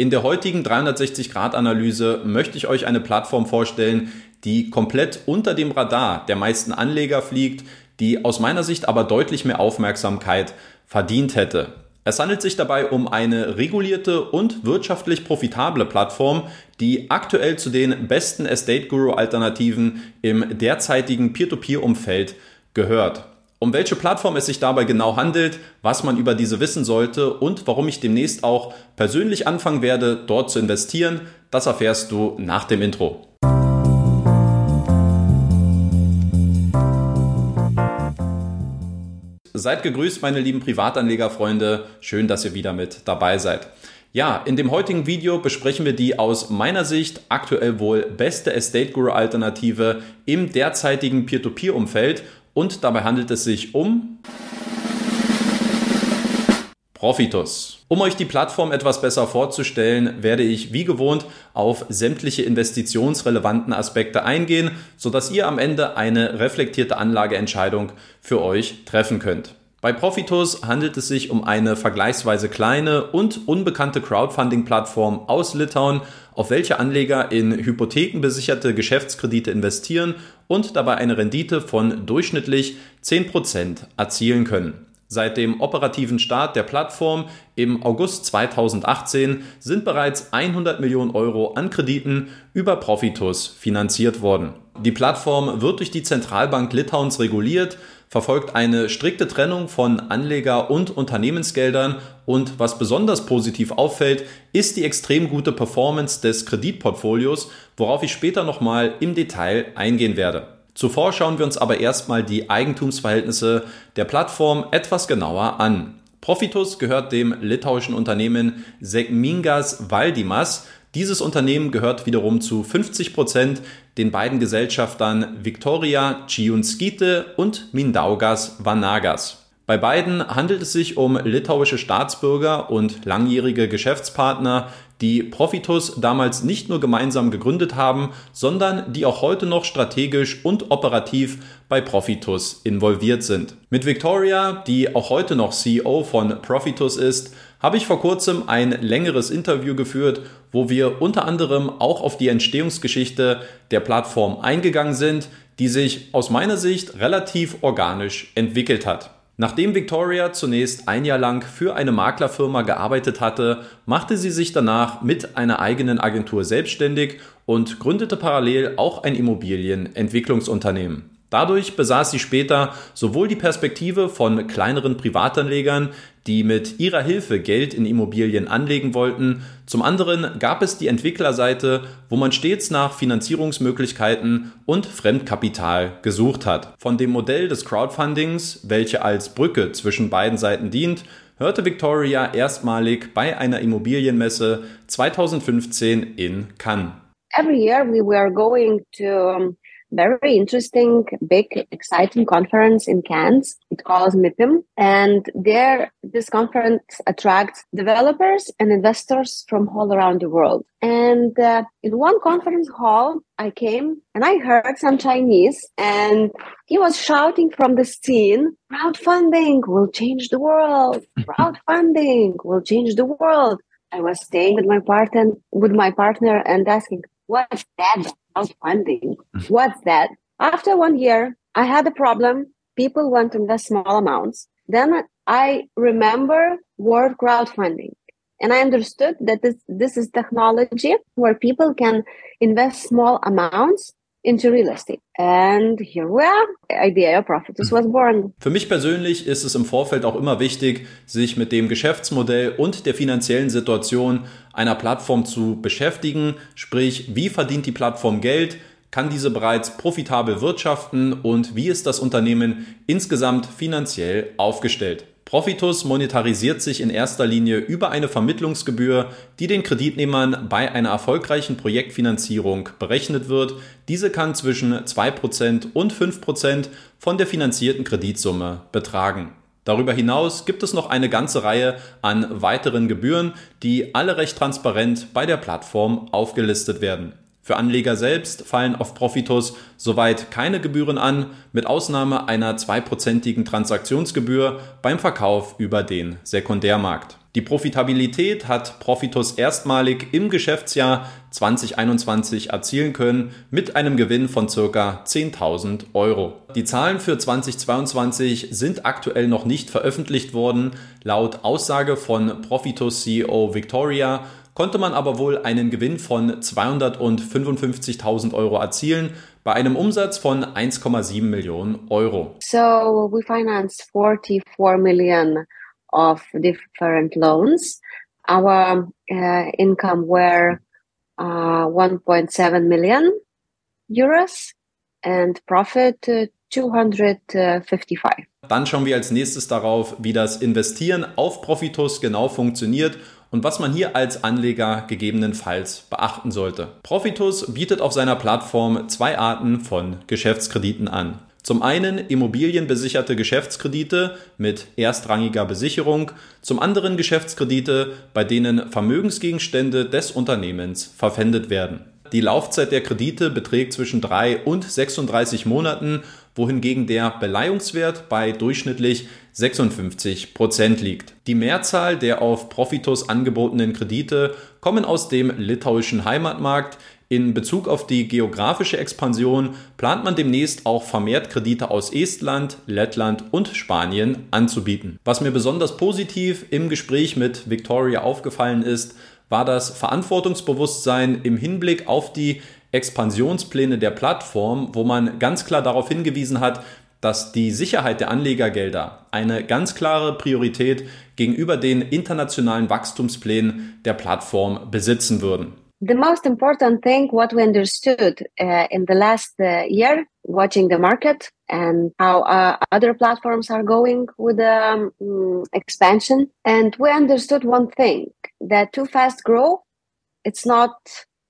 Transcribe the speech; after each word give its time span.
In 0.00 0.10
der 0.10 0.22
heutigen 0.22 0.62
360-Grad-Analyse 0.62 2.20
möchte 2.24 2.56
ich 2.56 2.68
euch 2.68 2.86
eine 2.86 3.00
Plattform 3.00 3.46
vorstellen, 3.46 4.12
die 4.44 4.70
komplett 4.70 5.22
unter 5.26 5.54
dem 5.54 5.72
Radar 5.72 6.24
der 6.24 6.36
meisten 6.36 6.72
Anleger 6.72 7.20
fliegt, 7.20 7.66
die 7.98 8.24
aus 8.24 8.38
meiner 8.38 8.62
Sicht 8.62 8.88
aber 8.88 9.02
deutlich 9.02 9.44
mehr 9.44 9.58
Aufmerksamkeit 9.58 10.54
verdient 10.86 11.34
hätte. 11.34 11.72
Es 12.04 12.20
handelt 12.20 12.42
sich 12.42 12.54
dabei 12.54 12.86
um 12.86 13.08
eine 13.08 13.56
regulierte 13.56 14.22
und 14.22 14.64
wirtschaftlich 14.64 15.24
profitable 15.24 15.84
Plattform, 15.84 16.44
die 16.78 17.10
aktuell 17.10 17.58
zu 17.58 17.68
den 17.68 18.06
besten 18.06 18.46
Estate 18.46 18.86
Guru 18.86 19.14
Alternativen 19.14 20.04
im 20.22 20.58
derzeitigen 20.58 21.32
Peer-to-Peer-Umfeld 21.32 22.36
gehört. 22.72 23.24
Um 23.60 23.72
welche 23.72 23.96
Plattform 23.96 24.36
es 24.36 24.46
sich 24.46 24.60
dabei 24.60 24.84
genau 24.84 25.16
handelt, 25.16 25.58
was 25.82 26.04
man 26.04 26.16
über 26.16 26.36
diese 26.36 26.60
wissen 26.60 26.84
sollte 26.84 27.34
und 27.34 27.66
warum 27.66 27.88
ich 27.88 27.98
demnächst 27.98 28.44
auch 28.44 28.72
persönlich 28.94 29.48
anfangen 29.48 29.82
werde, 29.82 30.14
dort 30.14 30.48
zu 30.48 30.60
investieren, 30.60 31.22
das 31.50 31.66
erfährst 31.66 32.12
du 32.12 32.36
nach 32.38 32.64
dem 32.64 32.82
Intro. 32.82 33.26
Seid 39.54 39.82
gegrüßt, 39.82 40.22
meine 40.22 40.38
lieben 40.38 40.60
Privatanlegerfreunde. 40.60 41.86
Schön, 42.00 42.28
dass 42.28 42.44
ihr 42.44 42.54
wieder 42.54 42.72
mit 42.72 43.00
dabei 43.06 43.38
seid. 43.38 43.66
Ja, 44.12 44.42
in 44.46 44.56
dem 44.56 44.70
heutigen 44.70 45.06
Video 45.06 45.38
besprechen 45.38 45.84
wir 45.84 45.92
die 45.92 46.18
aus 46.18 46.48
meiner 46.48 46.86
Sicht 46.86 47.20
aktuell 47.28 47.78
wohl 47.78 48.02
beste 48.02 48.54
Estate 48.54 48.92
Guru 48.92 49.10
Alternative 49.10 50.00
im 50.24 50.50
derzeitigen 50.50 51.26
Peer-to-Peer-Umfeld 51.26 52.22
und 52.58 52.82
dabei 52.82 53.04
handelt 53.04 53.30
es 53.30 53.44
sich 53.44 53.72
um 53.76 54.18
Profitus. 56.92 57.84
Um 57.86 58.00
euch 58.00 58.16
die 58.16 58.24
Plattform 58.24 58.72
etwas 58.72 59.00
besser 59.00 59.28
vorzustellen, 59.28 60.24
werde 60.24 60.42
ich 60.42 60.72
wie 60.72 60.82
gewohnt 60.82 61.24
auf 61.54 61.86
sämtliche 61.88 62.42
investitionsrelevanten 62.42 63.72
Aspekte 63.72 64.24
eingehen, 64.24 64.72
sodass 64.96 65.30
ihr 65.30 65.46
am 65.46 65.60
Ende 65.60 65.96
eine 65.96 66.40
reflektierte 66.40 66.96
Anlageentscheidung 66.96 67.92
für 68.20 68.42
euch 68.42 68.84
treffen 68.84 69.20
könnt. 69.20 69.54
Bei 69.80 69.92
Profitus 69.92 70.62
handelt 70.66 70.96
es 70.96 71.06
sich 71.06 71.30
um 71.30 71.44
eine 71.44 71.76
vergleichsweise 71.76 72.48
kleine 72.48 73.04
und 73.12 73.46
unbekannte 73.46 74.00
Crowdfunding-Plattform 74.00 75.28
aus 75.28 75.54
Litauen, 75.54 76.00
auf 76.32 76.50
welche 76.50 76.80
Anleger 76.80 77.30
in 77.30 77.52
hypothekenbesicherte 77.52 78.74
Geschäftskredite 78.74 79.52
investieren 79.52 80.16
und 80.48 80.74
dabei 80.74 80.96
eine 80.96 81.16
Rendite 81.16 81.60
von 81.60 82.06
durchschnittlich 82.06 82.76
10% 83.04 83.82
erzielen 83.96 84.42
können. 84.42 84.84
Seit 85.06 85.36
dem 85.36 85.60
operativen 85.60 86.18
Start 86.18 86.56
der 86.56 86.64
Plattform 86.64 87.26
im 87.54 87.82
August 87.84 88.26
2018 88.26 89.44
sind 89.60 89.84
bereits 89.84 90.32
100 90.32 90.80
Millionen 90.80 91.12
Euro 91.12 91.54
an 91.54 91.70
Krediten 91.70 92.28
über 92.52 92.76
Profitus 92.76 93.46
finanziert 93.46 94.22
worden. 94.22 94.54
Die 94.80 94.92
Plattform 94.92 95.62
wird 95.62 95.78
durch 95.78 95.90
die 95.90 96.02
Zentralbank 96.02 96.72
Litauens 96.72 97.20
reguliert, 97.20 97.78
verfolgt 98.08 98.56
eine 98.56 98.88
strikte 98.88 99.28
Trennung 99.28 99.68
von 99.68 100.00
Anleger- 100.00 100.70
und 100.70 100.96
Unternehmensgeldern 100.96 101.96
und 102.24 102.58
was 102.58 102.78
besonders 102.78 103.26
positiv 103.26 103.72
auffällt, 103.72 104.24
ist 104.52 104.76
die 104.76 104.84
extrem 104.84 105.28
gute 105.28 105.52
Performance 105.52 106.20
des 106.20 106.46
Kreditportfolios, 106.46 107.50
worauf 107.76 108.02
ich 108.02 108.12
später 108.12 108.44
nochmal 108.44 108.94
im 109.00 109.14
Detail 109.14 109.66
eingehen 109.74 110.16
werde. 110.16 110.48
Zuvor 110.74 111.12
schauen 111.12 111.38
wir 111.38 111.44
uns 111.44 111.58
aber 111.58 111.80
erstmal 111.80 112.22
die 112.22 112.50
Eigentumsverhältnisse 112.50 113.64
der 113.96 114.04
Plattform 114.04 114.66
etwas 114.70 115.08
genauer 115.08 115.60
an. 115.60 115.94
Profitus 116.20 116.78
gehört 116.78 117.12
dem 117.12 117.34
litauischen 117.40 117.94
Unternehmen 117.94 118.64
Segmingas 118.80 119.90
Valdimas, 119.90 120.66
dieses 120.94 121.20
Unternehmen 121.20 121.70
gehört 121.70 122.06
wiederum 122.06 122.40
zu 122.40 122.62
50 122.62 123.14
Prozent 123.14 123.60
den 123.98 124.10
beiden 124.10 124.40
Gesellschaftern 124.40 125.38
Victoria 125.42 126.24
Chiunskite 126.26 127.34
und 127.36 127.74
Mindaugas 127.74 128.56
Vanagas. 128.58 129.44
Bei 129.66 129.76
beiden 129.76 130.26
handelt 130.26 130.62
es 130.62 130.72
sich 130.72 130.96
um 130.96 131.18
litauische 131.18 131.76
Staatsbürger 131.76 132.70
und 132.70 133.04
langjährige 133.04 133.68
Geschäftspartner, 133.68 134.72
die 135.00 135.22
Profitus 135.22 136.00
damals 136.00 136.42
nicht 136.42 136.68
nur 136.68 136.80
gemeinsam 136.80 137.30
gegründet 137.30 137.76
haben, 137.76 138.10
sondern 138.32 138.92
die 138.92 139.06
auch 139.06 139.22
heute 139.22 139.46
noch 139.46 139.64
strategisch 139.64 140.44
und 140.44 140.70
operativ 140.70 141.38
bei 141.68 141.80
Profitus 141.80 142.60
involviert 142.64 143.22
sind. 143.22 143.56
Mit 143.70 143.86
Victoria, 143.86 144.64
die 144.66 144.94
auch 144.94 145.10
heute 145.10 145.36
noch 145.36 145.52
CEO 145.52 146.02
von 146.02 146.42
Profitus 146.42 146.96
ist, 146.96 147.34
habe 147.60 147.76
ich 147.76 147.86
vor 147.86 148.00
kurzem 148.00 148.48
ein 148.48 148.70
längeres 148.70 149.30
Interview 149.30 149.74
geführt, 149.74 150.22
wo 150.52 150.68
wir 150.68 151.02
unter 151.02 151.24
anderem 151.24 151.68
auch 151.68 152.00
auf 152.00 152.16
die 152.16 152.28
Entstehungsgeschichte 152.28 153.42
der 153.70 153.80
Plattform 153.80 154.40
eingegangen 154.40 154.94
sind, 154.94 155.28
die 155.58 155.68
sich 155.68 156.08
aus 156.12 156.30
meiner 156.30 156.56
Sicht 156.56 156.98
relativ 157.00 157.58
organisch 157.62 158.30
entwickelt 158.34 158.86
hat. 158.86 159.17
Nachdem 159.40 159.76
Victoria 159.76 160.32
zunächst 160.32 160.88
ein 160.88 161.04
Jahr 161.04 161.16
lang 161.16 161.42
für 161.42 161.76
eine 161.76 161.92
Maklerfirma 161.92 162.62
gearbeitet 162.62 163.20
hatte, 163.20 163.62
machte 163.86 164.16
sie 164.16 164.32
sich 164.32 164.50
danach 164.50 165.02
mit 165.02 165.36
einer 165.36 165.60
eigenen 165.60 166.00
Agentur 166.00 166.44
selbstständig 166.44 167.20
und 167.46 167.78
gründete 167.78 168.16
parallel 168.16 168.74
auch 168.78 169.04
ein 169.04 169.14
Immobilienentwicklungsunternehmen. 169.14 171.17
Dadurch 171.30 171.76
besaß 171.76 172.10
sie 172.10 172.18
später 172.18 172.74
sowohl 172.94 173.28
die 173.28 173.36
Perspektive 173.36 174.08
von 174.08 174.46
kleineren 174.46 174.96
Privatanlegern, 174.96 175.90
die 176.26 176.42
mit 176.42 176.78
ihrer 176.78 177.02
Hilfe 177.02 177.40
Geld 177.40 177.74
in 177.74 177.86
Immobilien 177.86 178.48
anlegen 178.48 178.94
wollten, 178.94 179.42
zum 179.66 179.82
anderen 179.82 180.38
gab 180.38 180.62
es 180.62 180.78
die 180.78 180.88
Entwicklerseite, 180.88 181.84
wo 182.08 182.16
man 182.16 182.32
stets 182.32 182.70
nach 182.70 182.92
Finanzierungsmöglichkeiten 182.94 184.52
und 184.64 184.86
Fremdkapital 184.86 185.98
gesucht 186.02 186.46
hat. 186.46 186.74
Von 186.78 186.96
dem 186.96 187.10
Modell 187.10 187.48
des 187.48 187.64
Crowdfundings, 187.64 188.60
welche 188.68 189.02
als 189.02 189.34
Brücke 189.34 189.72
zwischen 189.72 190.08
beiden 190.10 190.38
Seiten 190.38 190.70
dient, 190.70 191.04
hörte 191.38 191.64
Victoria 191.64 192.32
erstmalig 192.32 193.14
bei 193.14 193.36
einer 193.36 193.60
Immobilienmesse 193.60 194.64
2015 194.86 196.14
in 196.16 196.48
Cannes. 196.58 196.92
Every 197.38 197.62
year 197.62 197.84
we 197.84 198.00
were 198.00 198.32
going 198.32 198.82
to 198.96 199.54
very 199.90 200.36
interesting, 200.36 201.04
big, 201.26 201.66
exciting 201.70 202.26
conference 202.26 202.88
in 202.88 203.02
Cannes. 203.02 203.56
It 203.70 203.84
calls 203.84 204.14
MIPIM. 204.14 204.64
And 204.76 205.26
there, 205.34 205.92
this 206.02 206.28
conference 206.28 206.82
attracts 207.06 207.64
developers 207.74 208.50
and 208.58 208.70
investors 208.70 209.44
from 209.48 209.68
all 209.68 209.92
around 209.92 210.20
the 210.20 210.28
world. 210.28 210.64
And 210.82 211.38
uh, 211.38 211.64
in 211.82 211.98
one 211.98 212.20
conference 212.20 212.68
hall, 212.68 213.20
I 213.38 213.50
came 213.50 214.02
and 214.14 214.24
I 214.24 214.38
heard 214.38 214.78
some 214.78 214.98
Chinese 214.98 215.66
and 215.76 216.30
he 216.66 216.78
was 216.78 217.00
shouting 217.00 217.50
from 217.50 217.74
the 217.74 217.84
scene, 217.84 218.56
crowdfunding 218.72 219.66
will 219.66 219.88
change 219.88 220.28
the 220.28 220.38
world. 220.38 221.04
Crowdfunding 221.18 222.36
will 222.44 222.60
change 222.60 222.94
the 222.94 223.04
world. 223.04 223.60
I 223.90 224.00
was 224.00 224.20
staying 224.20 224.56
with 224.56 224.66
my 224.66 224.80
partner, 224.80 225.32
with 225.50 225.72
my 225.72 225.90
partner 225.90 226.42
and 226.46 226.68
asking, 226.68 227.02
what's 227.28 227.64
that? 227.78 228.12
crowdfunding. 228.38 229.16
Mm-hmm. 229.36 229.52
What's 229.52 229.80
that? 229.82 230.10
After 230.40 230.76
one 230.76 230.98
year, 230.98 231.36
I 231.54 231.64
had 231.64 231.86
a 231.86 231.90
problem. 231.90 232.52
People 232.76 233.10
want 233.10 233.32
to 233.32 233.38
invest 233.38 233.66
small 233.66 233.98
amounts. 233.98 234.48
Then 234.68 235.02
I 235.26 235.68
remember 235.76 236.58
word 236.76 237.16
crowdfunding. 237.18 237.92
And 238.40 238.52
I 238.52 238.60
understood 238.60 239.16
that 239.20 239.42
this, 239.42 239.56
this 239.66 239.96
is 239.96 240.08
technology 240.10 240.94
where 241.16 241.34
people 241.34 241.74
can 241.74 242.04
invest 242.40 242.82
small 242.84 243.18
amounts 243.24 243.92
into 244.28 244.50
real 244.50 244.68
estate. 244.68 245.00
And 245.16 245.80
here 245.80 246.06
we 246.06 246.22
are. 246.22 246.86
Idea 246.86 247.22
Profitus 247.22 247.72
was 247.72 247.90
born. 247.90 248.34
Für 248.38 248.50
mich 248.50 248.68
persönlich 248.68 249.26
ist 249.26 249.42
es 249.42 249.54
im 249.54 249.64
Vorfeld 249.64 250.04
auch 250.04 250.16
immer 250.16 250.38
wichtig, 250.38 250.86
sich 251.06 251.38
mit 251.38 251.50
dem 251.50 251.68
Geschäftsmodell 251.68 252.54
und 252.58 252.84
der 252.84 252.94
finanziellen 252.94 253.48
Situation 253.48 254.26
einer 254.52 254.74
Plattform 254.74 255.24
zu 255.24 255.60
beschäftigen. 255.62 256.34
Sprich, 256.54 257.14
wie 257.14 257.30
verdient 257.30 257.64
die 257.64 257.72
Plattform 257.72 258.20
Geld? 258.20 258.58
Kann 258.90 259.08
diese 259.08 259.30
bereits 259.30 259.76
profitabel 259.76 260.40
wirtschaften 260.40 261.14
und 261.14 261.56
wie 261.56 261.68
ist 261.68 261.86
das 261.86 261.98
Unternehmen 261.98 262.66
insgesamt 262.86 263.46
finanziell 263.46 264.32
aufgestellt? 264.36 265.04
Profitus 265.28 265.84
monetarisiert 265.84 266.62
sich 266.62 266.80
in 266.80 266.88
erster 266.88 267.26
Linie 267.26 267.58
über 267.58 267.90
eine 267.90 268.08
Vermittlungsgebühr, 268.08 269.10
die 269.38 269.46
den 269.46 269.62
Kreditnehmern 269.62 270.46
bei 270.48 270.72
einer 270.72 270.88
erfolgreichen 270.88 271.58
Projektfinanzierung 271.58 272.70
berechnet 272.78 273.28
wird. 273.28 273.52
Diese 273.88 274.08
kann 274.08 274.34
zwischen 274.34 274.72
2% 274.72 275.66
und 275.74 275.92
5% 275.92 276.68
von 276.98 277.18
der 277.18 277.26
finanzierten 277.26 277.84
Kreditsumme 277.84 278.62
betragen. 278.72 279.34
Darüber 279.64 279.92
hinaus 279.92 280.46
gibt 280.46 280.62
es 280.62 280.72
noch 280.72 280.88
eine 280.88 281.10
ganze 281.10 281.44
Reihe 281.44 281.76
an 282.00 282.40
weiteren 282.40 282.88
Gebühren, 282.88 283.34
die 283.62 283.94
alle 283.94 284.16
recht 284.16 284.38
transparent 284.38 285.08
bei 285.12 285.26
der 285.26 285.36
Plattform 285.36 286.08
aufgelistet 286.10 286.80
werden. 286.80 287.12
Für 287.48 287.56
Anleger 287.56 287.96
selbst 287.96 288.46
fallen 288.46 288.76
auf 288.76 288.92
Profitus 288.92 289.56
soweit 289.78 290.30
keine 290.30 290.60
Gebühren 290.60 290.98
an, 290.98 291.30
mit 291.54 291.66
Ausnahme 291.66 292.28
einer 292.28 292.58
zweiprozentigen 292.58 293.46
Transaktionsgebühr 293.46 294.60
beim 294.82 294.98
Verkauf 294.98 295.54
über 295.56 295.82
den 295.82 296.16
Sekundärmarkt. 296.24 297.16
Die 297.34 297.40
Profitabilität 297.40 298.48
hat 298.48 298.80
Profitus 298.80 299.32
erstmalig 299.32 300.08
im 300.12 300.28
Geschäftsjahr 300.28 301.08
2021 301.30 302.50
erzielen 302.50 302.92
können 302.92 303.30
mit 303.50 303.76
einem 303.76 303.96
Gewinn 303.96 304.28
von 304.28 304.50
circa 304.50 305.02
10.000 305.06 305.94
Euro. 305.94 306.42
Die 306.54 306.64
Zahlen 306.64 307.00
für 307.00 307.16
2022 307.16 308.48
sind 308.50 308.84
aktuell 308.84 309.26
noch 309.26 309.46
nicht 309.46 309.70
veröffentlicht 309.70 310.34
worden. 310.34 310.72
Laut 311.02 311.44
Aussage 311.44 311.96
von 311.96 312.42
Profitus 312.42 313.04
CEO 313.04 313.54
Victoria 313.54 314.26
konnte 314.58 314.78
man 314.78 314.92
aber 314.92 315.18
wohl 315.18 315.38
einen 315.38 315.70
Gewinn 315.70 316.00
von 316.00 316.40
255.000 316.40 318.34
Euro 318.34 318.58
erzielen 318.58 319.14
bei 319.44 319.52
einem 319.52 319.76
Umsatz 319.76 320.18
von 320.18 320.44
1,7 320.44 321.22
Millionen 321.22 321.86
Euro. 321.90 322.34
So 322.40 322.58
we 322.58 323.22
financed 323.22 323.88
44 323.92 324.76
million 324.78 325.46
of 325.92 326.24
different 326.32 327.14
loans. 327.14 327.80
Our 328.28 328.88
uh, 329.08 329.50
income 329.56 330.08
were 330.08 330.58
uh, 331.20 331.68
1.7 331.68 332.60
million 332.62 333.12
euros 333.88 334.54
and 335.04 335.40
profit 335.46 336.08
uh, 336.08 336.26
255. 336.50 338.26
Dann 338.48 338.66
schauen 338.66 338.86
wir 338.86 338.96
als 338.96 339.10
nächstes 339.10 339.46
darauf, 339.46 339.96
wie 339.98 340.12
das 340.12 340.38
Investieren 340.38 341.06
auf 341.16 341.42
Profitus 341.42 342.00
genau 342.00 342.28
funktioniert 342.28 342.98
und 343.30 343.44
was 343.44 343.58
man 343.58 343.72
hier 343.72 343.94
als 343.96 344.24
Anleger 344.24 344.84
gegebenenfalls 344.88 345.82
beachten 345.90 346.30
sollte. 346.30 346.68
Profitus 346.82 347.52
bietet 347.52 347.80
auf 347.80 347.92
seiner 347.92 348.16
Plattform 348.16 348.88
zwei 348.88 349.18
Arten 349.18 349.60
von 349.60 349.96
Geschäftskrediten 350.06 350.88
an. 350.88 351.18
Zum 351.42 351.62
einen 351.62 351.98
immobilienbesicherte 351.98 353.16
Geschäftskredite 353.16 354.18
mit 354.36 354.66
erstrangiger 354.76 355.46
Besicherung, 355.46 356.12
zum 356.42 356.60
anderen 356.60 356.96
Geschäftskredite, 356.96 357.94
bei 358.12 358.24
denen 358.24 358.70
Vermögensgegenstände 358.70 359.86
des 359.86 360.10
Unternehmens 360.10 360.92
verpfändet 360.96 361.48
werden. 361.48 361.80
Die 362.12 362.20
Laufzeit 362.20 362.72
der 362.72 362.82
Kredite 362.82 363.30
beträgt 363.30 363.72
zwischen 363.72 364.00
3 364.00 364.44
und 364.44 364.64
36 364.64 365.46
Monaten, 365.46 366.02
wohingegen 366.38 366.86
der 366.86 367.10
Beleihungswert 367.10 368.08
bei 368.08 368.32
durchschnittlich 368.32 369.08
56 369.32 370.34
Prozent 370.34 370.80
liegt. 370.80 371.12
Die 371.26 371.34
Mehrzahl 371.34 371.98
der 371.98 372.22
auf 372.22 372.48
Profitus 372.48 373.08
angebotenen 373.08 373.72
Kredite 373.72 374.34
kommen 374.60 374.84
aus 374.84 375.08
dem 375.08 375.38
litauischen 375.38 376.04
Heimatmarkt. 376.04 376.78
In 377.10 377.32
Bezug 377.32 377.68
auf 377.68 377.86
die 377.86 378.06
geografische 378.06 378.78
Expansion 378.78 379.54
plant 379.76 380.04
man 380.04 380.14
demnächst 380.14 380.66
auch 380.66 380.82
vermehrt 380.82 381.30
Kredite 381.30 381.70
aus 381.70 381.92
Estland, 381.92 382.58
Lettland 382.66 383.24
und 383.30 383.48
Spanien 383.48 384.26
anzubieten. 384.30 384.98
Was 385.04 385.20
mir 385.20 385.30
besonders 385.30 385.76
positiv 385.76 386.46
im 386.50 386.68
Gespräch 386.68 387.16
mit 387.16 387.48
Victoria 387.48 388.02
aufgefallen 388.02 388.62
ist, 388.62 388.94
war 389.30 389.44
das 389.44 389.70
Verantwortungsbewusstsein 389.70 391.20
im 391.22 391.36
Hinblick 391.36 391.86
auf 391.86 392.12
die 392.12 392.42
Expansionspläne 392.72 393.78
der 393.78 393.90
Plattform, 393.90 394.74
wo 394.74 394.84
man 394.84 395.18
ganz 395.18 395.44
klar 395.44 395.62
darauf 395.62 395.88
hingewiesen 395.88 396.40
hat, 396.40 396.62
dass 397.00 397.32
die 397.32 397.50
Sicherheit 397.50 398.00
der 398.00 398.10
Anlegergelder 398.10 399.06
eine 399.10 399.44
ganz 399.44 399.74
klare 399.74 400.18
Priorität 400.18 400.88
gegenüber 401.16 401.56
den 401.56 401.82
internationalen 401.82 402.68
Wachstumsplänen 402.68 403.80
der 403.84 403.94
Plattform 403.94 404.70
besitzen 404.70 405.20
würden. 405.20 405.54
The 405.80 405.94
most 405.94 406.26
important 406.26 406.82
thing, 406.82 407.08
what 407.12 407.32
we 407.32 407.40
understood 407.40 408.20
uh, 408.40 408.66
in 408.68 408.84
the 408.88 408.94
last 408.94 409.38
uh, 409.38 409.64
year, 409.68 410.06
watching 410.24 410.68
the 410.68 410.76
market 410.76 411.30
and 411.48 411.92
how 412.00 412.22
uh, 412.22 412.56
other 412.72 412.94
platforms 412.94 413.48
are 413.48 413.62
going 413.62 414.08
with 414.18 414.38
the 414.38 414.90
um, 415.00 415.44
expansion. 415.52 416.30
And 416.44 416.74
we 416.80 416.90
understood 416.90 417.44
one 417.44 417.68
thing 417.68 418.12
that 418.40 418.72
too 418.72 418.86
fast 418.86 419.22
grow, 419.22 419.62
it's 420.24 420.44
not 420.44 420.74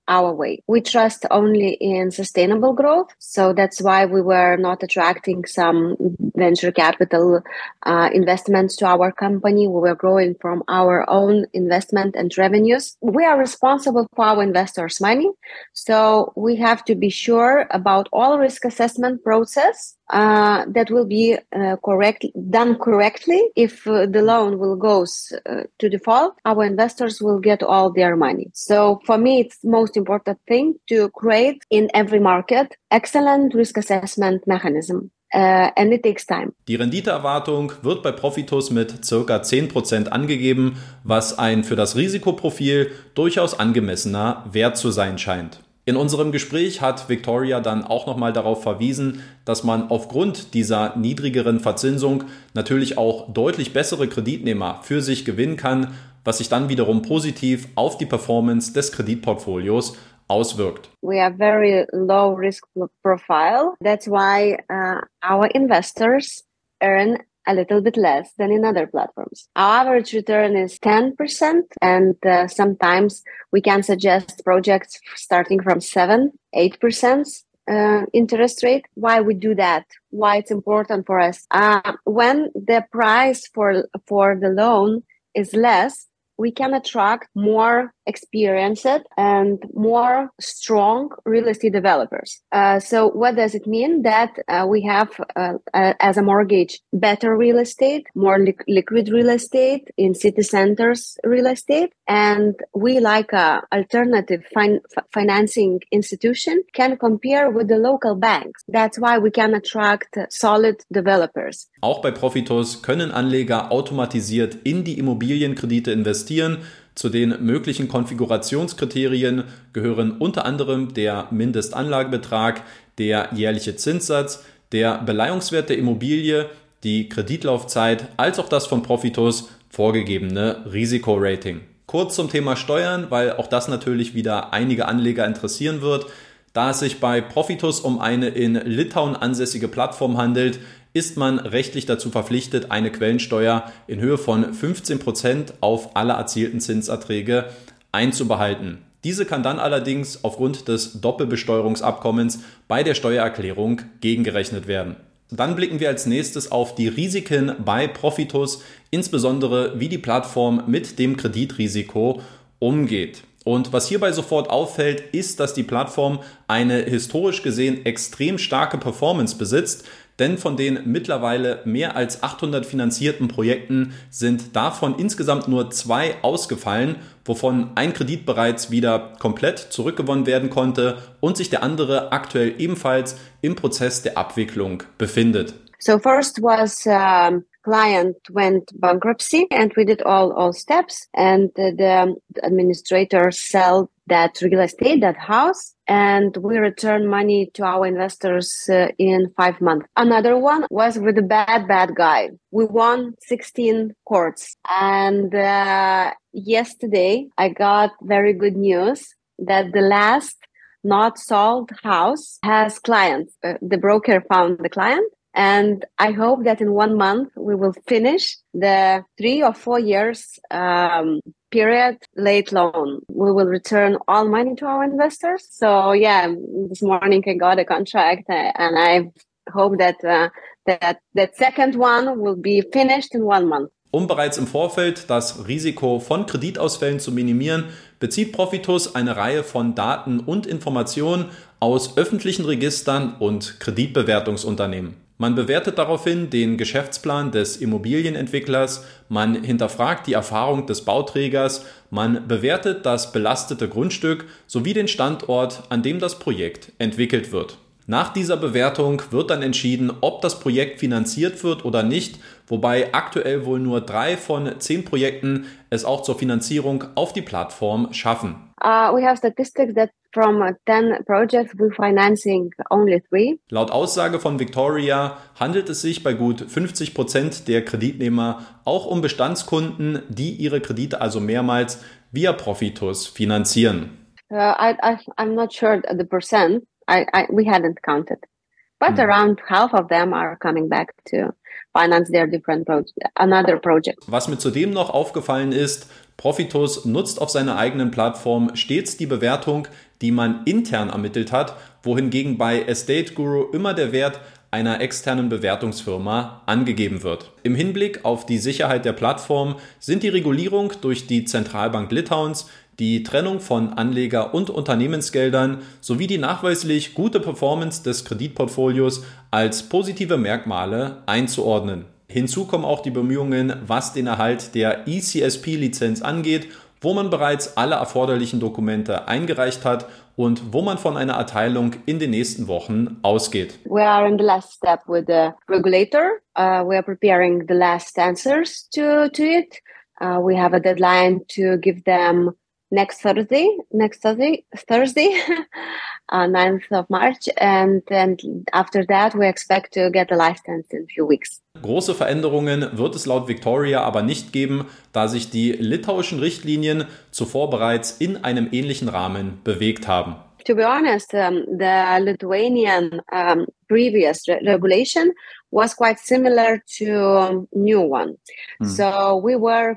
our 0.08 0.32
way. 0.34 0.62
We 0.66 0.80
trust 0.80 1.26
only 1.30 1.74
in 1.74 2.10
sustainable 2.10 2.72
growth. 2.72 3.08
So 3.18 3.52
that's 3.52 3.80
why 3.80 4.06
we 4.06 4.22
were 4.22 4.56
not 4.56 4.82
attracting 4.82 5.44
some 5.44 5.96
venture 6.34 6.72
capital 6.72 7.42
uh, 7.84 8.10
investments 8.12 8.76
to 8.76 8.86
our 8.86 9.12
company. 9.12 9.68
We 9.68 9.80
were 9.80 9.94
growing 9.94 10.34
from 10.40 10.62
our 10.68 11.08
own 11.08 11.46
investment 11.52 12.16
and 12.16 12.36
revenues. 12.36 12.96
We 13.02 13.24
are 13.24 13.38
responsible 13.38 14.08
for 14.16 14.24
our 14.24 14.42
investors' 14.42 15.00
money. 15.00 15.30
So 15.74 16.32
we 16.36 16.56
have 16.56 16.84
to 16.86 16.94
be 16.94 17.10
sure 17.10 17.66
about 17.70 18.08
all 18.12 18.38
risk 18.38 18.64
assessment 18.64 19.22
process 19.22 19.97
uh, 20.10 20.64
that 20.68 20.90
will 20.90 21.06
be 21.06 21.36
uh, 21.52 21.76
correct 21.84 22.24
done 22.50 22.78
correctly. 22.78 23.50
If 23.56 23.86
uh, 23.86 24.06
the 24.06 24.22
loan 24.22 24.58
will 24.58 24.76
goes 24.76 25.32
uh, 25.46 25.64
to 25.78 25.88
default, 25.88 26.34
our 26.44 26.64
investors 26.64 27.20
will 27.20 27.40
get 27.40 27.62
all 27.62 27.92
their 27.92 28.16
money. 28.16 28.50
So 28.54 29.00
for 29.04 29.18
me, 29.18 29.40
it's 29.40 29.58
most 29.64 29.96
important 29.96 30.38
thing 30.46 30.74
to 30.88 31.10
create 31.10 31.62
in 31.70 31.88
every 31.94 32.20
market 32.20 32.76
excellent 32.90 33.54
risk 33.54 33.76
assessment 33.76 34.46
mechanism. 34.46 35.10
Uh, 35.34 35.70
and 35.76 35.92
it 35.92 36.02
takes 36.02 36.24
time. 36.26 36.54
Die 36.68 36.76
Renditeerwartung 36.76 37.72
wird 37.82 38.02
bei 38.02 38.12
Profitus 38.12 38.70
mit 38.70 39.04
circa 39.04 39.42
10% 39.42 40.08
angegeben, 40.08 40.78
was 41.04 41.38
ein 41.38 41.64
für 41.64 41.76
das 41.76 41.96
Risikoprofil 41.96 42.92
durchaus 43.14 43.58
angemessener 43.58 44.46
Wert 44.50 44.78
zu 44.78 44.90
sein 44.90 45.18
scheint. 45.18 45.60
In 45.88 45.96
unserem 45.96 46.32
Gespräch 46.32 46.82
hat 46.82 47.08
Victoria 47.08 47.60
dann 47.60 47.82
auch 47.82 48.06
nochmal 48.06 48.34
darauf 48.34 48.62
verwiesen, 48.62 49.22
dass 49.46 49.64
man 49.64 49.88
aufgrund 49.88 50.52
dieser 50.52 50.94
niedrigeren 50.98 51.60
Verzinsung 51.60 52.24
natürlich 52.52 52.98
auch 52.98 53.32
deutlich 53.32 53.72
bessere 53.72 54.06
Kreditnehmer 54.06 54.80
für 54.82 55.00
sich 55.00 55.24
gewinnen 55.24 55.56
kann, 55.56 55.94
was 56.24 56.36
sich 56.36 56.50
dann 56.50 56.68
wiederum 56.68 57.00
positiv 57.00 57.68
auf 57.74 57.96
die 57.96 58.04
Performance 58.04 58.74
des 58.74 58.92
Kreditportfolios 58.92 59.96
auswirkt. 60.28 60.90
We 61.00 61.22
are 61.22 61.34
very 61.34 61.86
low 61.92 62.34
risk 62.34 62.66
profile. 63.02 63.72
That's 63.82 64.06
why 64.06 64.58
uh, 64.70 65.00
our 65.26 65.48
investors 65.54 66.44
earn 66.82 67.16
a 67.48 67.54
little 67.54 67.80
bit 67.80 67.96
less 67.96 68.30
than 68.38 68.52
in 68.52 68.64
other 68.64 68.86
platforms. 68.86 69.48
Our 69.56 69.80
average 69.80 70.12
return 70.12 70.56
is 70.56 70.78
10%, 70.78 71.62
and 71.82 72.14
uh, 72.24 72.46
sometimes 72.46 73.24
we 73.50 73.60
can 73.60 73.82
suggest 73.82 74.42
projects 74.44 75.00
starting 75.16 75.60
from 75.62 75.80
7 75.80 76.32
8% 76.54 77.42
uh, 77.70 78.02
interest 78.12 78.62
rate. 78.62 78.86
Why 78.94 79.20
we 79.20 79.34
do 79.34 79.54
that? 79.54 79.84
Why 80.10 80.36
it's 80.36 80.50
important 80.50 81.06
for 81.06 81.20
us? 81.20 81.46
Uh, 81.50 81.92
when 82.04 82.50
the 82.54 82.84
price 82.90 83.46
for 83.54 83.84
for 84.06 84.36
the 84.40 84.48
loan 84.48 85.02
is 85.34 85.52
less, 85.54 86.06
we 86.38 86.50
can 86.50 86.72
attract 86.72 87.28
more 87.34 87.92
experienced 88.08 88.86
and 89.16 89.62
more 89.74 90.30
strong 90.40 91.10
real 91.24 91.48
estate 91.48 91.72
developers. 91.72 92.40
Uh, 92.50 92.80
so 92.80 93.08
what 93.08 93.36
does 93.36 93.54
it 93.54 93.66
mean? 93.66 94.02
That 94.02 94.30
uh, 94.48 94.66
we 94.68 94.82
have, 94.82 95.10
uh, 95.36 95.54
uh 95.74 95.94
as 96.00 96.16
a 96.16 96.22
mortgage, 96.22 96.80
better 96.92 97.36
real 97.36 97.58
estate, 97.58 98.04
more 98.14 98.38
li- 98.38 98.66
liquid 98.66 99.08
real 99.10 99.30
estate 99.30 99.84
in 99.96 100.14
city 100.14 100.42
centers 100.42 101.16
real 101.24 101.46
estate. 101.46 101.92
And 102.06 102.54
we 102.74 103.00
like 103.00 103.32
a 103.32 103.62
alternative 103.72 104.42
fin- 104.54 104.80
financing 105.12 105.80
institution 105.92 106.62
can 106.72 106.96
compare 106.96 107.50
with 107.50 107.68
the 107.68 107.78
local 107.78 108.14
banks. 108.16 108.64
That's 108.68 108.98
why 108.98 109.18
we 109.18 109.30
can 109.30 109.54
attract 109.54 110.16
solid 110.30 110.76
developers. 110.90 111.68
Auch 111.82 112.00
bei 112.00 112.10
Profitos 112.10 112.82
können 112.82 113.10
Anleger 113.10 113.70
automatisiert 113.70 114.56
in 114.64 114.84
die 114.84 114.98
Immobilienkredite 114.98 115.92
investieren. 115.92 116.58
Zu 116.98 117.10
den 117.10 117.46
möglichen 117.46 117.86
Konfigurationskriterien 117.86 119.44
gehören 119.72 120.16
unter 120.18 120.44
anderem 120.44 120.94
der 120.94 121.28
Mindestanlagebetrag, 121.30 122.64
der 122.98 123.28
jährliche 123.32 123.76
Zinssatz, 123.76 124.44
der 124.72 124.98
Beleihungswert 124.98 125.68
der 125.68 125.78
Immobilie, 125.78 126.46
die 126.82 127.08
Kreditlaufzeit 127.08 128.08
als 128.16 128.40
auch 128.40 128.48
das 128.48 128.66
von 128.66 128.82
Profitus 128.82 129.48
vorgegebene 129.70 130.64
Risikorating. 130.72 131.60
Kurz 131.86 132.16
zum 132.16 132.30
Thema 132.30 132.56
Steuern, 132.56 133.06
weil 133.10 133.30
auch 133.34 133.46
das 133.46 133.68
natürlich 133.68 134.16
wieder 134.16 134.52
einige 134.52 134.88
Anleger 134.88 135.24
interessieren 135.24 135.82
wird. 135.82 136.06
Da 136.52 136.70
es 136.70 136.80
sich 136.80 136.98
bei 136.98 137.20
Profitus 137.20 137.78
um 137.78 138.00
eine 138.00 138.30
in 138.30 138.54
Litauen 138.56 139.14
ansässige 139.14 139.68
Plattform 139.68 140.16
handelt, 140.16 140.58
ist 140.92 141.16
man 141.16 141.38
rechtlich 141.38 141.86
dazu 141.86 142.10
verpflichtet, 142.10 142.70
eine 142.70 142.90
Quellensteuer 142.90 143.70
in 143.86 144.00
Höhe 144.00 144.18
von 144.18 144.52
15 144.52 144.98
Prozent 144.98 145.54
auf 145.60 145.96
alle 145.96 146.14
erzielten 146.14 146.60
Zinserträge 146.60 147.46
einzubehalten. 147.92 148.78
Diese 149.04 149.24
kann 149.24 149.42
dann 149.42 149.58
allerdings 149.58 150.24
aufgrund 150.24 150.68
des 150.68 151.00
Doppelbesteuerungsabkommens 151.00 152.40
bei 152.66 152.82
der 152.82 152.94
Steuererklärung 152.94 153.82
gegengerechnet 154.00 154.66
werden. 154.66 154.96
Dann 155.30 155.56
blicken 155.56 155.78
wir 155.78 155.88
als 155.88 156.06
nächstes 156.06 156.50
auf 156.50 156.74
die 156.74 156.88
Risiken 156.88 157.52
bei 157.64 157.86
Profitus, 157.86 158.62
insbesondere 158.90 159.78
wie 159.78 159.88
die 159.88 159.98
Plattform 159.98 160.64
mit 160.66 160.98
dem 160.98 161.16
Kreditrisiko 161.16 162.22
umgeht. 162.58 163.22
Und 163.44 163.72
was 163.72 163.88
hierbei 163.88 164.12
sofort 164.12 164.50
auffällt, 164.50 165.00
ist, 165.12 165.38
dass 165.38 165.54
die 165.54 165.62
Plattform 165.62 166.20
eine 166.48 166.82
historisch 166.82 167.42
gesehen 167.42 167.86
extrem 167.86 168.36
starke 168.36 168.78
Performance 168.78 169.36
besitzt, 169.36 169.86
denn 170.18 170.38
von 170.38 170.56
den 170.56 170.80
mittlerweile 170.84 171.60
mehr 171.64 171.96
als 171.96 172.22
800 172.22 172.66
finanzierten 172.66 173.28
Projekten 173.28 173.94
sind 174.10 174.56
davon 174.56 174.98
insgesamt 174.98 175.48
nur 175.48 175.70
zwei 175.70 176.16
ausgefallen, 176.22 176.96
wovon 177.24 177.70
ein 177.74 177.92
Kredit 177.92 178.26
bereits 178.26 178.70
wieder 178.70 179.12
komplett 179.18 179.58
zurückgewonnen 179.58 180.26
werden 180.26 180.50
konnte 180.50 180.98
und 181.20 181.36
sich 181.36 181.50
der 181.50 181.62
andere 181.62 182.12
aktuell 182.12 182.54
ebenfalls 182.58 183.16
im 183.42 183.54
Prozess 183.54 184.02
der 184.02 184.18
Abwicklung 184.18 184.82
befindet. 184.98 185.54
So 185.78 185.98
first 185.98 186.42
was 186.42 186.84
um 186.86 187.44
client 187.62 188.16
went 188.30 188.70
bankruptcy 188.80 189.46
and 189.50 189.76
we 189.76 189.84
did 189.84 190.04
all 190.04 190.32
all 190.32 190.52
steps 190.52 191.08
and 191.12 191.50
the, 191.54 192.16
administrator 192.42 193.30
sold 193.30 193.88
that 194.08 194.40
real 194.42 194.60
estate 194.60 195.00
that 195.00 195.16
house 195.16 195.74
and 195.86 196.36
we 196.38 196.58
return 196.58 197.06
money 197.06 197.50
to 197.54 197.62
our 197.64 197.86
investors 197.86 198.68
uh, 198.70 198.88
in 198.98 199.32
five 199.36 199.60
months. 199.60 199.86
Another 199.96 200.36
one 200.38 200.66
was 200.70 200.98
with 200.98 201.18
a 201.18 201.22
bad 201.22 201.68
bad 201.68 201.94
guy. 201.94 202.30
We 202.50 202.64
won 202.64 203.14
16 203.22 203.94
courts. 204.04 204.56
And 204.68 205.34
uh, 205.34 206.12
yesterday 206.32 207.26
i 207.36 207.48
got 207.48 207.90
very 208.02 208.32
good 208.32 208.56
news 208.56 209.14
that 209.38 209.72
the 209.72 209.80
last 209.80 210.36
not 210.84 211.18
sold 211.18 211.70
house 211.82 212.38
has 212.42 212.78
clients. 212.78 213.34
Uh, 213.44 213.54
the 213.60 213.78
broker 213.78 214.22
found 214.28 214.58
the 214.60 214.68
client 214.68 215.10
and 215.38 215.86
I 215.98 216.10
hope 216.10 216.42
that 216.44 216.60
in 216.60 216.72
one 216.72 216.96
month 216.98 217.30
we 217.36 217.54
will 217.54 217.72
finish 217.86 218.36
the 218.52 219.04
three 219.16 219.40
or 219.40 219.54
four 219.54 219.78
years 219.78 220.36
um, 220.50 221.20
period 221.52 221.98
late 222.16 222.50
loan. 222.50 223.02
We 223.08 223.30
will 223.32 223.46
return 223.46 223.98
all 224.08 224.26
money 224.28 224.56
to 224.56 224.66
our 224.66 224.82
investors. 224.82 225.46
So 225.48 225.92
yeah, 225.92 226.26
this 226.68 226.82
morning 226.82 227.22
I 227.24 227.34
got 227.34 227.60
a 227.60 227.64
contract 227.64 228.24
uh, 228.28 228.50
and 228.56 228.76
I 228.76 229.12
hope 229.52 229.78
that 229.78 230.02
uh, 230.04 230.28
that 230.66 230.98
that 231.14 231.36
second 231.36 231.76
one 231.76 232.18
will 232.18 232.36
be 232.36 232.64
finished 232.72 233.14
in 233.14 233.24
one 233.24 233.46
month. 233.46 233.70
Um 233.92 234.08
bereits 234.08 234.38
im 234.38 234.46
Vorfeld 234.48 235.08
das 235.08 235.46
Risiko 235.46 236.00
von 236.00 236.26
Kreditausfällen 236.26 236.98
zu 236.98 237.12
minimieren, 237.12 237.66
bezieht 238.00 238.32
Profitus 238.32 238.94
eine 238.96 239.16
Reihe 239.16 239.44
von 239.44 239.76
Daten 239.76 240.18
und 240.18 240.46
Informationen 240.46 241.30
aus 241.60 241.96
öffentlichen 241.96 242.44
Registern 242.44 243.14
und 243.18 243.60
Kreditbewertungsunternehmen. 243.60 245.07
Man 245.20 245.34
bewertet 245.34 245.78
daraufhin 245.78 246.30
den 246.30 246.56
Geschäftsplan 246.56 247.32
des 247.32 247.56
Immobilienentwicklers, 247.56 248.86
man 249.08 249.42
hinterfragt 249.42 250.06
die 250.06 250.12
Erfahrung 250.12 250.66
des 250.66 250.84
Bauträgers, 250.84 251.66
man 251.90 252.28
bewertet 252.28 252.86
das 252.86 253.10
belastete 253.10 253.68
Grundstück 253.68 254.26
sowie 254.46 254.74
den 254.74 254.86
Standort, 254.86 255.64
an 255.70 255.82
dem 255.82 255.98
das 255.98 256.20
Projekt 256.20 256.70
entwickelt 256.78 257.32
wird. 257.32 257.58
Nach 257.90 258.12
dieser 258.12 258.36
Bewertung 258.36 259.02
wird 259.10 259.30
dann 259.30 259.42
entschieden, 259.42 259.90
ob 260.02 260.20
das 260.20 260.38
Projekt 260.38 260.78
finanziert 260.78 261.42
wird 261.42 261.64
oder 261.64 261.82
nicht, 261.82 262.20
wobei 262.46 262.92
aktuell 262.92 263.44
wohl 263.44 263.58
nur 263.58 263.80
drei 263.80 264.16
von 264.16 264.60
zehn 264.60 264.84
Projekten 264.84 265.46
es 265.70 265.84
auch 265.84 266.02
zur 266.02 266.16
Finanzierung 266.16 266.84
auf 266.94 267.12
die 267.12 267.22
Plattform 267.22 267.92
schaffen. 267.92 268.36
Uh, 268.62 268.94
we 268.94 269.02
have 269.02 269.16
statistics 269.16 269.74
that 269.74 269.90
from 270.18 270.42
10 270.66 271.04
projects 271.06 271.54
we're 271.56 271.72
financing 271.72 272.50
only 272.70 273.00
three. 273.08 273.38
Laut 273.50 273.70
Aussage 273.70 274.18
von 274.18 274.40
Victoria 274.40 275.16
handelt 275.38 275.68
es 275.68 275.82
sich 275.82 276.02
bei 276.02 276.12
gut 276.12 276.40
50 276.40 276.92
Prozent 276.94 277.46
der 277.46 277.64
Kreditnehmer 277.64 278.42
auch 278.64 278.86
um 278.86 279.00
Bestandskunden, 279.00 280.02
die 280.08 280.32
ihre 280.32 280.60
Kredite 280.60 281.00
also 281.00 281.20
mehrmals 281.20 281.84
via 282.10 282.32
Profitus 282.32 283.06
finanzieren. 283.06 283.90
Uh, 284.30 284.54
I, 284.58 284.74
I, 284.82 284.96
I'm 285.16 285.34
not 285.34 285.54
sure 285.54 285.80
the 285.96 286.04
percent. 286.04 286.64
I, 286.88 287.06
I, 287.12 287.26
we 287.30 287.44
hadn't 287.44 287.82
counted, 287.82 288.18
but 288.80 288.94
hmm. 288.94 289.00
around 289.00 289.40
half 289.48 289.72
of 289.72 289.88
them 289.88 290.12
are 290.12 290.36
coming 290.36 290.68
back 290.68 290.92
to 291.10 291.32
finance 291.72 292.10
their 292.10 292.26
different 292.26 292.66
project, 292.66 292.98
another 293.14 293.58
project. 293.58 293.98
Was 294.06 294.28
mir 294.28 294.38
zudem 294.38 294.70
noch 294.70 294.90
aufgefallen 294.90 295.52
ist, 295.52 295.88
Profitus 296.18 296.84
nutzt 296.84 297.20
auf 297.22 297.30
seiner 297.30 297.56
eigenen 297.56 297.90
Plattform 297.90 298.54
stets 298.54 298.96
die 298.96 299.06
Bewertung, 299.06 299.68
die 300.02 300.12
man 300.12 300.42
intern 300.44 300.90
ermittelt 300.90 301.32
hat, 301.32 301.54
wohingegen 301.82 302.38
bei 302.38 302.62
Estate 302.62 303.14
Guru 303.14 303.50
immer 303.52 303.74
der 303.74 303.92
Wert 303.92 304.20
einer 304.50 304.80
externen 304.80 305.28
Bewertungsfirma 305.28 306.42
angegeben 306.46 307.02
wird. 307.02 307.32
Im 307.42 307.54
Hinblick 307.54 308.04
auf 308.04 308.24
die 308.24 308.38
Sicherheit 308.38 308.84
der 308.84 308.94
Plattform 308.94 309.56
sind 309.78 310.02
die 310.02 310.08
Regulierung 310.08 310.72
durch 310.80 311.06
die 311.06 311.24
Zentralbank 311.24 311.92
Litauens, 311.92 312.48
die 312.78 313.02
Trennung 313.02 313.40
von 313.40 313.72
Anleger- 313.72 314.34
und 314.34 314.50
Unternehmensgeldern 314.50 315.58
sowie 315.80 316.06
die 316.06 316.18
nachweislich 316.18 316.94
gute 316.94 317.20
Performance 317.20 317.82
des 317.82 318.04
Kreditportfolios 318.04 319.04
als 319.30 319.64
positive 319.64 320.16
Merkmale 320.16 321.02
einzuordnen. 321.06 321.86
Hinzu 322.10 322.46
kommen 322.46 322.64
auch 322.64 322.80
die 322.80 322.90
Bemühungen, 322.90 323.54
was 323.66 323.92
den 323.92 324.06
Erhalt 324.06 324.54
der 324.54 324.88
ECSP-Lizenz 324.88 326.00
angeht, 326.00 326.48
wo 326.80 326.94
man 326.94 327.10
bereits 327.10 327.56
alle 327.56 327.76
erforderlichen 327.76 328.40
Dokumente 328.40 329.08
eingereicht 329.08 329.64
hat 329.64 329.86
und 330.16 330.52
wo 330.52 330.62
man 330.62 330.78
von 330.78 330.96
einer 330.96 331.14
Erteilung 331.14 331.72
in 331.86 331.98
den 331.98 332.10
nächsten 332.10 332.48
Wochen 332.48 332.98
ausgeht. 333.02 333.58
We 333.64 333.82
are 333.82 334.08
in 334.08 334.18
the 334.18 334.24
last 334.24 334.52
step 334.52 334.80
with 334.86 335.04
the 335.06 335.30
regulator. 335.48 336.20
Uh, 336.36 336.64
we 336.66 336.76
are 336.76 336.82
preparing 336.82 337.46
the 337.46 337.54
last 337.54 337.98
answers 337.98 338.68
to, 338.70 339.08
to 339.10 339.22
it. 339.22 339.60
Uh, 340.00 340.18
we 340.20 340.36
have 340.36 340.54
a 340.54 340.60
deadline 340.60 341.20
to 341.28 341.56
give 341.58 341.82
them 341.84 342.32
next 342.70 343.00
Thursday, 343.00 343.48
next 343.72 344.02
Thursday, 344.02 344.44
Thursday, 344.68 345.10
uh, 346.10 346.26
9th 346.26 346.70
of 346.72 346.88
March, 346.88 347.28
and 347.36 347.82
then 347.88 348.16
after 348.52 348.84
that 348.86 349.14
we 349.14 349.26
expect 349.26 349.72
to 349.74 349.90
get 349.90 350.08
the 350.08 350.16
license 350.16 350.66
in 350.70 350.84
a 350.84 350.86
few 350.86 351.06
weeks. 351.06 351.40
Große 351.62 351.94
Veränderungen 351.94 352.78
wird 352.78 352.94
es 352.94 353.06
laut 353.06 353.28
Victoria 353.28 353.82
aber 353.82 354.02
nicht 354.02 354.32
geben, 354.32 354.66
da 354.92 355.08
sich 355.08 355.30
die 355.30 355.52
litauischen 355.52 356.20
Richtlinien 356.20 356.84
zuvor 357.10 357.50
bereits 357.50 357.92
in 357.98 358.24
einem 358.24 358.48
ähnlichen 358.52 358.88
Rahmen 358.88 359.40
bewegt 359.44 359.88
haben. 359.88 360.16
To 360.44 360.54
be 360.54 360.64
honest, 360.64 361.12
um, 361.12 361.44
the 361.58 361.98
Lithuanian 362.00 363.02
um, 363.12 363.46
previous 363.68 364.26
re 364.28 364.40
regulation 364.44 365.12
was 365.50 365.74
quite 365.74 365.98
similar 365.98 366.62
to 366.78 367.46
new 367.52 367.80
one. 367.80 368.16
Mm. 368.62 368.66
So 368.66 369.16
we 369.16 369.36
were 369.36 369.76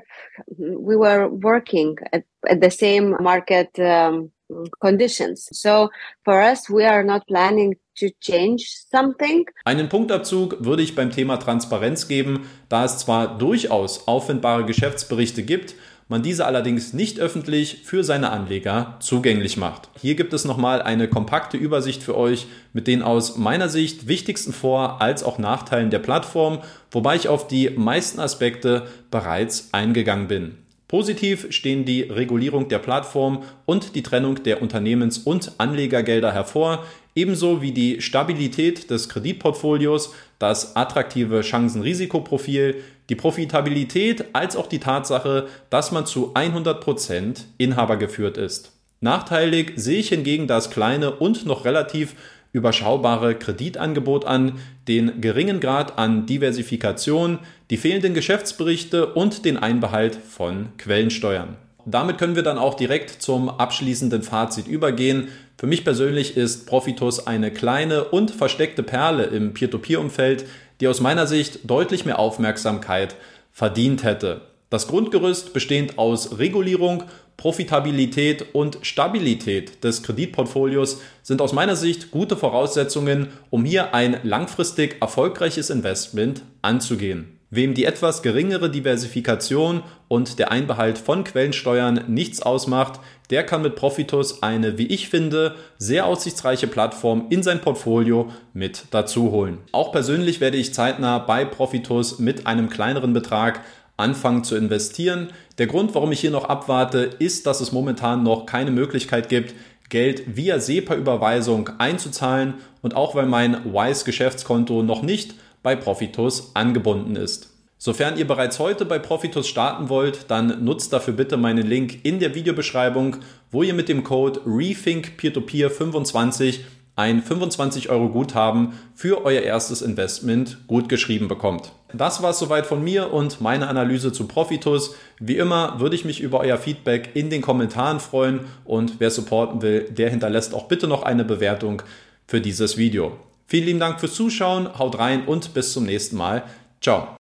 we 0.58 0.96
were 0.96 1.28
working 1.28 1.98
at, 2.12 2.24
at 2.48 2.60
the 2.60 2.70
same 2.70 3.16
market 3.20 3.78
um, 3.78 4.30
conditions. 4.78 5.48
So 5.52 5.90
for 6.24 6.40
us, 6.40 6.68
we 6.68 6.86
are 6.88 7.04
not 7.04 7.26
planning 7.26 7.76
to 7.98 8.06
change 8.20 8.64
something. 8.90 9.46
Einen 9.64 9.88
Punktabzug 9.88 10.64
würde 10.64 10.82
ich 10.82 10.94
beim 10.94 11.10
Thema 11.10 11.36
Transparenz 11.36 12.08
geben, 12.08 12.48
da 12.68 12.84
es 12.84 12.98
zwar 12.98 13.38
durchaus 13.38 14.08
auffindbare 14.08 14.64
Geschäftsberichte 14.64 15.42
gibt, 15.42 15.74
man 16.08 16.22
diese 16.22 16.44
allerdings 16.44 16.92
nicht 16.92 17.20
öffentlich 17.20 17.82
für 17.84 18.04
seine 18.04 18.30
Anleger 18.30 18.96
zugänglich 19.00 19.56
macht. 19.56 19.88
Hier 19.98 20.14
gibt 20.14 20.32
es 20.32 20.44
nochmal 20.44 20.82
eine 20.82 21.08
kompakte 21.08 21.56
Übersicht 21.56 22.02
für 22.02 22.16
euch 22.16 22.46
mit 22.72 22.86
den 22.86 23.02
aus 23.02 23.38
meiner 23.38 23.68
Sicht 23.68 24.08
wichtigsten 24.08 24.52
Vor- 24.52 25.00
als 25.00 25.22
auch 25.22 25.38
Nachteilen 25.38 25.90
der 25.90 26.00
Plattform, 26.00 26.60
wobei 26.90 27.16
ich 27.16 27.28
auf 27.28 27.46
die 27.46 27.70
meisten 27.70 28.20
Aspekte 28.20 28.86
bereits 29.10 29.70
eingegangen 29.72 30.28
bin. 30.28 30.58
Positiv 30.92 31.46
stehen 31.48 31.86
die 31.86 32.02
Regulierung 32.02 32.68
der 32.68 32.78
Plattform 32.78 33.44
und 33.64 33.94
die 33.94 34.02
Trennung 34.02 34.42
der 34.42 34.60
Unternehmens- 34.60 35.16
und 35.16 35.52
Anlegergelder 35.56 36.32
hervor, 36.34 36.84
ebenso 37.14 37.62
wie 37.62 37.72
die 37.72 38.02
Stabilität 38.02 38.90
des 38.90 39.08
Kreditportfolios, 39.08 40.12
das 40.38 40.76
attraktive 40.76 41.40
Chancen-Risikoprofil, 41.40 42.74
die 43.08 43.14
Profitabilität 43.14 44.34
als 44.34 44.54
auch 44.54 44.66
die 44.66 44.80
Tatsache, 44.80 45.46
dass 45.70 45.92
man 45.92 46.04
zu 46.04 46.32
100 46.34 46.82
Prozent 46.82 47.46
Inhaber 47.56 47.96
geführt 47.96 48.36
ist. 48.36 48.72
Nachteilig 49.00 49.72
sehe 49.76 50.00
ich 50.00 50.10
hingegen 50.10 50.46
das 50.46 50.68
kleine 50.68 51.12
und 51.12 51.46
noch 51.46 51.64
relativ 51.64 52.14
überschaubare 52.52 53.34
Kreditangebot 53.34 54.26
an, 54.26 54.58
den 54.86 55.22
geringen 55.22 55.58
Grad 55.58 55.98
an 55.98 56.26
Diversifikation, 56.26 57.38
die 57.72 57.78
fehlenden 57.78 58.12
Geschäftsberichte 58.12 59.14
und 59.14 59.46
den 59.46 59.56
Einbehalt 59.56 60.14
von 60.14 60.68
Quellensteuern. 60.76 61.56
Damit 61.86 62.18
können 62.18 62.36
wir 62.36 62.42
dann 62.42 62.58
auch 62.58 62.74
direkt 62.74 63.22
zum 63.22 63.48
abschließenden 63.48 64.22
Fazit 64.22 64.68
übergehen. 64.68 65.28
Für 65.56 65.66
mich 65.66 65.82
persönlich 65.82 66.36
ist 66.36 66.66
Profitus 66.66 67.26
eine 67.26 67.50
kleine 67.50 68.04
und 68.04 68.30
versteckte 68.30 68.82
Perle 68.82 69.24
im 69.24 69.54
Peer-to-Peer-Umfeld, 69.54 70.44
die 70.82 70.86
aus 70.86 71.00
meiner 71.00 71.26
Sicht 71.26 71.60
deutlich 71.64 72.04
mehr 72.04 72.18
Aufmerksamkeit 72.18 73.16
verdient 73.52 74.04
hätte. 74.04 74.42
Das 74.68 74.86
Grundgerüst 74.86 75.54
bestehend 75.54 75.96
aus 75.96 76.38
Regulierung, 76.38 77.04
Profitabilität 77.38 78.54
und 78.54 78.80
Stabilität 78.82 79.82
des 79.82 80.02
Kreditportfolios 80.02 81.00
sind 81.22 81.40
aus 81.40 81.54
meiner 81.54 81.76
Sicht 81.76 82.10
gute 82.10 82.36
Voraussetzungen, 82.36 83.28
um 83.48 83.64
hier 83.64 83.94
ein 83.94 84.18
langfristig 84.24 85.00
erfolgreiches 85.00 85.70
Investment 85.70 86.42
anzugehen. 86.60 87.38
Wem 87.54 87.74
die 87.74 87.84
etwas 87.84 88.22
geringere 88.22 88.70
Diversifikation 88.70 89.82
und 90.08 90.38
der 90.38 90.50
Einbehalt 90.50 90.96
von 90.96 91.22
Quellensteuern 91.22 92.04
nichts 92.08 92.40
ausmacht, 92.40 92.98
der 93.28 93.44
kann 93.44 93.60
mit 93.60 93.76
Profitus 93.76 94.42
eine, 94.42 94.78
wie 94.78 94.86
ich 94.86 95.10
finde, 95.10 95.56
sehr 95.76 96.06
aussichtsreiche 96.06 96.66
Plattform 96.66 97.26
in 97.28 97.42
sein 97.42 97.60
Portfolio 97.60 98.30
mit 98.54 98.86
dazu 98.90 99.32
holen. 99.32 99.58
Auch 99.70 99.92
persönlich 99.92 100.40
werde 100.40 100.56
ich 100.56 100.72
zeitnah 100.72 101.18
bei 101.18 101.44
Profitus 101.44 102.18
mit 102.18 102.46
einem 102.46 102.70
kleineren 102.70 103.12
Betrag 103.12 103.60
anfangen 103.98 104.44
zu 104.44 104.56
investieren. 104.56 105.28
Der 105.58 105.66
Grund, 105.66 105.94
warum 105.94 106.10
ich 106.10 106.20
hier 106.20 106.30
noch 106.30 106.46
abwarte, 106.46 107.10
ist, 107.18 107.46
dass 107.46 107.60
es 107.60 107.70
momentan 107.70 108.22
noch 108.22 108.46
keine 108.46 108.70
Möglichkeit 108.70 109.28
gibt, 109.28 109.54
Geld 109.90 110.22
via 110.36 110.58
SEPA-Überweisung 110.58 111.68
einzuzahlen 111.76 112.54
und 112.80 112.96
auch 112.96 113.14
weil 113.14 113.26
mein 113.26 113.74
Wise-Geschäftskonto 113.74 114.82
noch 114.82 115.02
nicht 115.02 115.34
bei 115.62 115.76
Profitus 115.76 116.50
angebunden 116.54 117.16
ist. 117.16 117.50
Sofern 117.78 118.16
ihr 118.16 118.28
bereits 118.28 118.60
heute 118.60 118.84
bei 118.84 119.00
Profitus 119.00 119.48
starten 119.48 119.88
wollt, 119.88 120.30
dann 120.30 120.64
nutzt 120.64 120.92
dafür 120.92 121.14
bitte 121.14 121.36
meinen 121.36 121.66
Link 121.66 122.04
in 122.04 122.20
der 122.20 122.36
Videobeschreibung, 122.36 123.16
wo 123.50 123.64
ihr 123.64 123.74
mit 123.74 123.88
dem 123.88 124.04
Code 124.04 124.38
RETHINKPeer-25 124.46 126.60
ein 126.94 127.22
25 127.22 127.90
Euro 127.90 128.10
Guthaben 128.10 128.74
für 128.94 129.24
euer 129.24 129.42
erstes 129.42 129.82
Investment 129.82 130.58
gut 130.68 130.88
geschrieben 130.88 131.26
bekommt. 131.26 131.72
Das 131.92 132.22
war 132.22 132.30
es 132.30 132.38
soweit 132.38 132.66
von 132.66 132.84
mir 132.84 133.12
und 133.12 133.40
meine 133.40 133.66
Analyse 133.66 134.12
zu 134.12 134.28
Profitus. 134.28 134.94
Wie 135.18 135.36
immer 135.36 135.80
würde 135.80 135.96
ich 135.96 136.04
mich 136.04 136.20
über 136.20 136.38
euer 136.40 136.58
Feedback 136.58 137.10
in 137.14 137.30
den 137.30 137.42
Kommentaren 137.42 137.98
freuen 137.98 138.40
und 138.64 139.00
wer 139.00 139.10
supporten 139.10 139.62
will, 139.62 139.88
der 139.90 140.10
hinterlässt 140.10 140.54
auch 140.54 140.68
bitte 140.68 140.86
noch 140.86 141.02
eine 141.02 141.24
Bewertung 141.24 141.82
für 142.26 142.40
dieses 142.40 142.76
Video. 142.76 143.16
Vielen 143.52 143.66
lieben 143.66 143.80
Dank 143.80 144.00
fürs 144.00 144.14
Zuschauen, 144.14 144.78
haut 144.78 144.98
rein 144.98 145.26
und 145.26 145.52
bis 145.52 145.74
zum 145.74 145.84
nächsten 145.84 146.16
Mal. 146.16 146.44
Ciao. 146.80 147.08